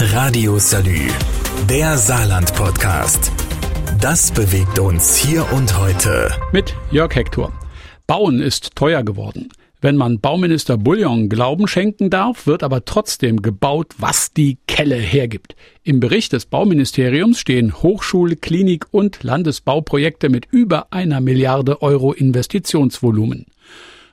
[0.00, 1.08] Radio Salü,
[1.68, 3.32] der Saarland-Podcast.
[4.00, 6.30] Das bewegt uns hier und heute.
[6.52, 7.52] Mit Jörg Hector.
[8.06, 9.48] Bauen ist teuer geworden.
[9.80, 15.56] Wenn man Bauminister Bouillon Glauben schenken darf, wird aber trotzdem gebaut, was die Kelle hergibt.
[15.82, 23.46] Im Bericht des Bauministeriums stehen Hochschul-, Klinik- und Landesbauprojekte mit über einer Milliarde Euro Investitionsvolumen.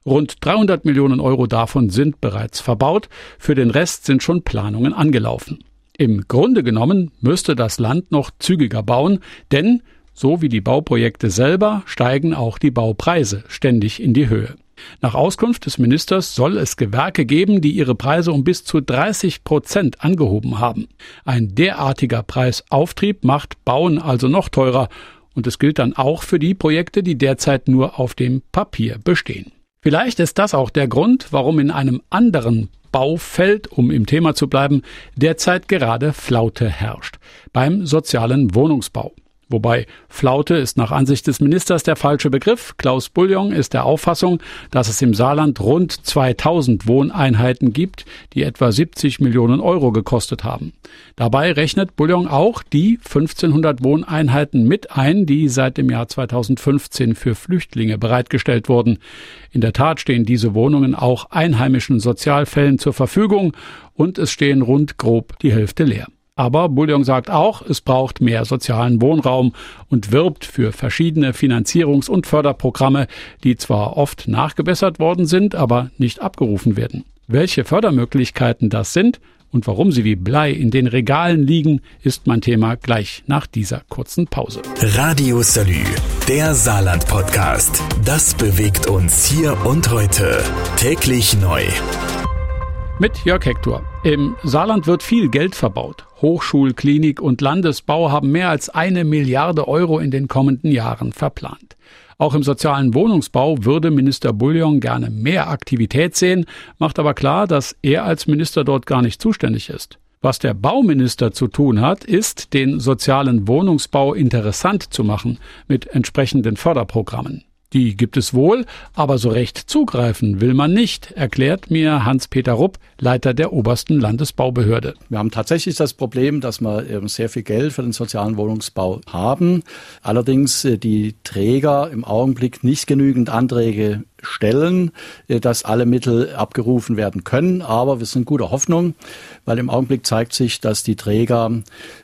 [0.04, 3.08] Rund 300 Millionen Euro davon sind bereits verbaut,
[3.38, 5.60] für den Rest sind schon Planungen angelaufen.
[5.98, 9.20] Im Grunde genommen müsste das Land noch zügiger bauen,
[9.52, 9.82] denn
[10.14, 14.56] so wie die Bauprojekte selber steigen auch die Baupreise ständig in die Höhe.
[15.02, 19.46] Nach Auskunft des Ministers soll es Gewerke geben, die ihre Preise um bis zu 30
[19.46, 20.88] Prozent angehoben haben.
[21.24, 24.90] Ein derartiger Preisauftrieb macht Bauen also noch teurer
[25.34, 29.52] und es gilt dann auch für die Projekte, die derzeit nur auf dem Papier bestehen.
[29.82, 34.48] Vielleicht ist das auch der Grund, warum in einem anderen Baufeld, um im Thema zu
[34.48, 34.82] bleiben,
[35.18, 37.18] derzeit gerade Flaute herrscht.
[37.52, 39.12] Beim sozialen Wohnungsbau.
[39.48, 42.76] Wobei Flaute ist nach Ansicht des Ministers der falsche Begriff.
[42.78, 48.72] Klaus Bullion ist der Auffassung, dass es im Saarland rund 2000 Wohneinheiten gibt, die etwa
[48.72, 50.74] 70 Millionen Euro gekostet haben.
[51.16, 57.36] Dabei rechnet Bullion auch die 1500 Wohneinheiten mit ein, die seit dem Jahr 2015 für
[57.36, 58.98] Flüchtlinge bereitgestellt wurden.
[59.52, 63.56] In der Tat stehen diese Wohnungen auch einheimischen Sozialfällen zur Verfügung
[63.94, 66.08] und es stehen rund grob die Hälfte leer.
[66.38, 69.54] Aber Bullion sagt auch, es braucht mehr sozialen Wohnraum
[69.90, 73.08] und wirbt für verschiedene Finanzierungs- und Förderprogramme,
[73.46, 77.06] die zwar oft nachgebessert worden sind, aber nicht abgerufen werden.
[77.28, 82.42] Welche Fördermöglichkeiten das sind und warum sie wie Blei in den Regalen liegen, ist mein
[82.42, 84.62] Thema gleich nach dieser kurzen Pause.
[84.82, 85.86] Radio Salü,
[86.28, 87.82] der Saarland-Podcast.
[88.04, 90.44] Das bewegt uns hier und heute.
[90.76, 91.64] Täglich neu.
[93.00, 93.84] Mit Jörg Hector.
[94.04, 96.05] Im Saarland wird viel Geld verbaut.
[96.22, 101.76] Hochschul, Klinik und Landesbau haben mehr als eine Milliarde Euro in den kommenden Jahren verplant.
[102.18, 106.46] Auch im sozialen Wohnungsbau würde Minister Bullion gerne mehr Aktivität sehen,
[106.78, 110.00] macht aber klar, dass er als Minister dort gar nicht zuständig ist.
[110.22, 115.38] Was der Bauminister zu tun hat, ist, den sozialen Wohnungsbau interessant zu machen
[115.68, 117.45] mit entsprechenden Förderprogrammen.
[117.74, 122.78] Die gibt es wohl, aber so recht zugreifen will man nicht, erklärt mir Hans-Peter Rupp,
[123.00, 124.94] Leiter der obersten Landesbaubehörde.
[125.10, 129.64] Wir haben tatsächlich das Problem, dass wir sehr viel Geld für den sozialen Wohnungsbau haben.
[130.02, 134.92] Allerdings äh, die Träger im Augenblick nicht genügend Anträge stellen,
[135.28, 137.62] äh, dass alle Mittel abgerufen werden können.
[137.62, 138.96] Aber wir sind guter Hoffnung,
[139.46, 141.52] weil im Augenblick zeigt sich, dass die Träger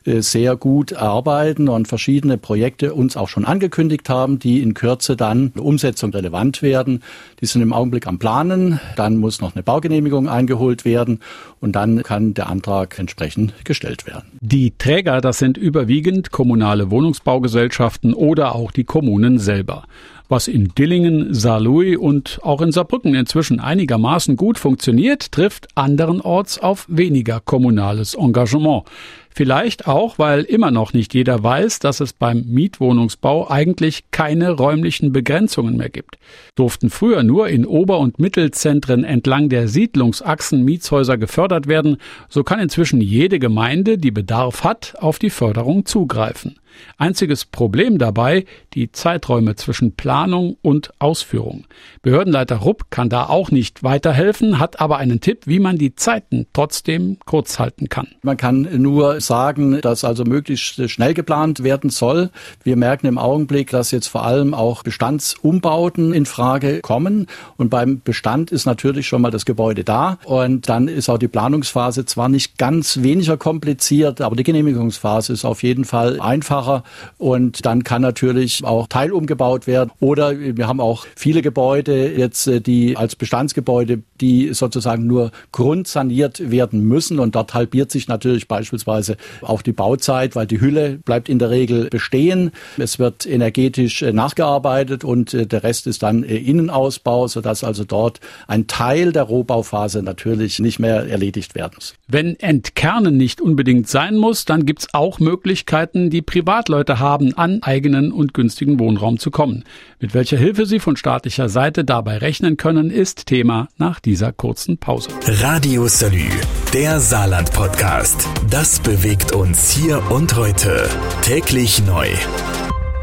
[0.05, 5.15] äh, sehr gut arbeiten und verschiedene Projekte uns auch schon angekündigt haben, die in Kürze
[5.15, 7.03] dann Umsetzung relevant werden.
[7.41, 8.79] Die sind im Augenblick am Planen.
[8.95, 11.19] Dann muss noch eine Baugenehmigung eingeholt werden
[11.59, 14.23] und dann kann der Antrag entsprechend gestellt werden.
[14.41, 19.83] Die Träger, das sind überwiegend kommunale Wohnungsbaugesellschaften oder auch die Kommunen selber.
[20.31, 26.85] Was in Dillingen, Saarlouis und auch in Saarbrücken inzwischen einigermaßen gut funktioniert, trifft anderenorts auf
[26.87, 28.83] weniger kommunales Engagement.
[29.29, 35.11] Vielleicht auch, weil immer noch nicht jeder weiß, dass es beim Mietwohnungsbau eigentlich keine räumlichen
[35.11, 36.17] Begrenzungen mehr gibt.
[36.55, 41.97] Durften früher nur in Ober- und Mittelzentren entlang der Siedlungsachsen Mietshäuser gefördert werden,
[42.29, 46.55] so kann inzwischen jede Gemeinde, die Bedarf hat, auf die Förderung zugreifen.
[46.97, 51.65] Einziges Problem dabei die Zeiträume zwischen Planung und Ausführung.
[52.01, 56.47] Behördenleiter Rupp kann da auch nicht weiterhelfen, hat aber einen Tipp, wie man die Zeiten
[56.53, 58.07] trotzdem kurz halten kann.
[58.21, 62.29] Man kann nur sagen, dass also möglichst schnell geplant werden soll.
[62.63, 67.27] Wir merken im Augenblick, dass jetzt vor allem auch Bestandsumbauten in Frage kommen.
[67.57, 70.17] Und beim Bestand ist natürlich schon mal das Gebäude da.
[70.25, 75.45] Und dann ist auch die Planungsphase zwar nicht ganz weniger kompliziert, aber die Genehmigungsphase ist
[75.45, 76.19] auf jeden Fall
[76.61, 76.83] einfacher.
[77.17, 79.91] Und dann kann natürlich auch teilumgebaut werden.
[79.99, 86.51] Oder wir haben auch viele Gebäude jetzt, äh, die als Bestandsgebäude, die sozusagen nur grundsaniert
[86.51, 87.19] werden müssen.
[87.19, 91.49] Und dort halbiert sich natürlich beispielsweise auch die Bauzeit, weil die Hülle bleibt in der
[91.49, 92.51] Regel bestehen.
[92.77, 98.19] Es wird energetisch äh, nachgearbeitet und äh, der Rest ist dann Innenausbau, sodass also dort
[98.47, 101.95] ein Teil der Rohbauphase natürlich nicht mehr erledigt werden muss.
[102.07, 106.21] Wenn Entkernen nicht unbedingt sein muss, dann gibt es auch Möglichkeiten, die
[106.51, 109.63] Privatleute haben, an eigenen und günstigen Wohnraum zu kommen.
[110.01, 114.77] Mit welcher Hilfe sie von staatlicher Seite dabei rechnen können, ist Thema nach dieser kurzen
[114.77, 115.11] Pause.
[115.27, 116.27] Radio Salü,
[116.73, 118.27] der Saarland-Podcast.
[118.49, 120.89] Das bewegt uns hier und heute.
[121.21, 122.09] Täglich neu.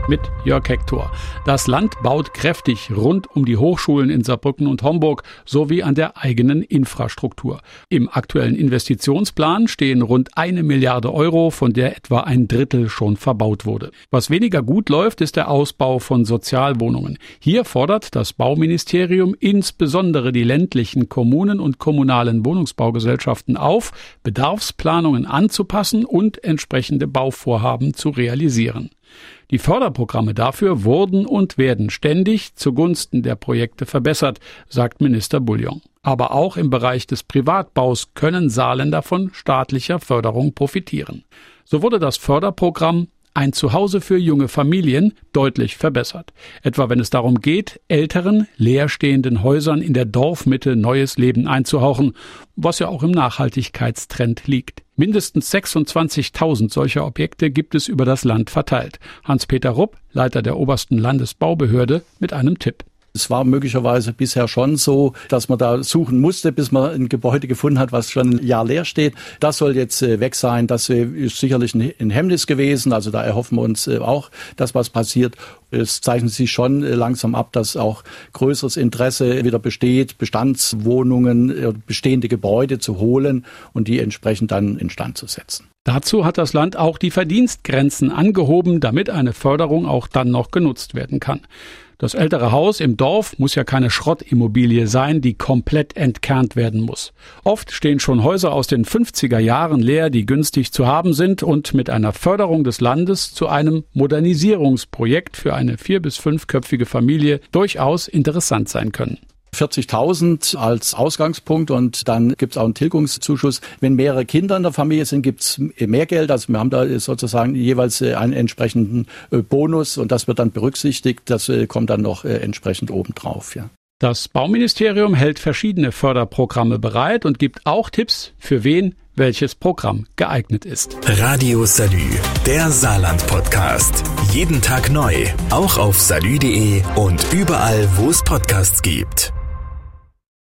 [0.09, 1.13] Mit Jörg Hector.
[1.45, 6.17] Das Land baut kräftig rund um die Hochschulen in Saarbrücken und Homburg sowie an der
[6.17, 7.61] eigenen Infrastruktur.
[7.89, 13.67] Im aktuellen Investitionsplan stehen rund eine Milliarde Euro, von der etwa ein Drittel schon verbaut
[13.67, 13.91] wurde.
[14.11, 17.19] Was weniger gut läuft, ist der Ausbau von Sozialwohnungen.
[17.39, 26.43] Hier fordert das Bauministerium insbesondere die ländlichen Kommunen und kommunalen Wohnungsbaugesellschaften auf, Bedarfsplanungen anzupassen und
[26.43, 28.91] entsprechende Bauvorhaben zu realisieren.
[29.51, 35.81] Die Förderprogramme dafür wurden und werden ständig zugunsten der Projekte verbessert, sagt Minister Bullion.
[36.03, 41.25] Aber auch im Bereich des Privatbaus können Saarländer von staatlicher Förderung profitieren.
[41.65, 43.09] So wurde das Förderprogramm
[43.39, 46.33] ein Zuhause für junge Familien deutlich verbessert.
[46.65, 52.15] Etwa wenn es darum geht, älteren, leerstehenden Häusern in der Dorfmitte neues Leben einzuhauchen,
[52.57, 54.83] was ja auch im Nachhaltigkeitstrend liegt.
[54.97, 58.99] Mindestens 26.000 solcher Objekte gibt es über das Land verteilt.
[59.23, 62.83] Hans-Peter Rupp, Leiter der obersten Landesbaubehörde, mit einem Tipp.
[63.15, 67.49] Es war möglicherweise bisher schon so, dass man da suchen musste, bis man ein Gebäude
[67.49, 69.15] gefunden hat, was schon ein Jahr leer steht.
[69.41, 70.67] Das soll jetzt äh, weg sein.
[70.67, 72.93] Das äh, ist sicherlich ein Hemmnis gewesen.
[72.93, 75.37] Also da erhoffen wir uns äh, auch, dass was passiert.
[75.71, 78.03] Es zeichnet sich schon langsam ab, dass auch
[78.33, 83.45] größeres Interesse wieder besteht, Bestandswohnungen, bestehende Gebäude zu holen
[83.75, 85.67] und die entsprechend dann instand zu setzen.
[85.85, 90.95] Dazu hat das Land auch die Verdienstgrenzen angehoben, damit eine Förderung auch dann noch genutzt
[90.95, 91.41] werden kann.
[92.01, 97.13] Das ältere Haus im Dorf muss ja keine Schrottimmobilie sein, die komplett entkernt werden muss.
[97.43, 101.75] Oft stehen schon Häuser aus den 50er Jahren leer, die günstig zu haben sind und
[101.75, 108.07] mit einer Förderung des Landes zu einem Modernisierungsprojekt für eine vier- bis fünfköpfige Familie durchaus
[108.07, 109.19] interessant sein können.
[109.55, 113.61] 40.000 als Ausgangspunkt und dann gibt es auch einen Tilgungszuschuss.
[113.81, 116.31] Wenn mehrere Kinder in der Familie sind, gibt es mehr Geld.
[116.31, 120.53] Also wir haben da sozusagen jeweils äh, einen entsprechenden äh, Bonus und das wird dann
[120.53, 121.23] berücksichtigt.
[121.27, 123.55] Das äh, kommt dann noch entsprechend obendrauf.
[123.55, 123.71] Ja.
[124.01, 130.65] Das Bauministerium hält verschiedene Förderprogramme bereit und gibt auch Tipps, für wen welches Programm geeignet
[130.65, 130.97] ist.
[131.05, 132.09] Radio Salü,
[132.47, 134.05] der Saarland-Podcast.
[134.33, 135.13] Jeden Tag neu,
[135.51, 139.33] auch auf salü.de und überall, wo es Podcasts gibt.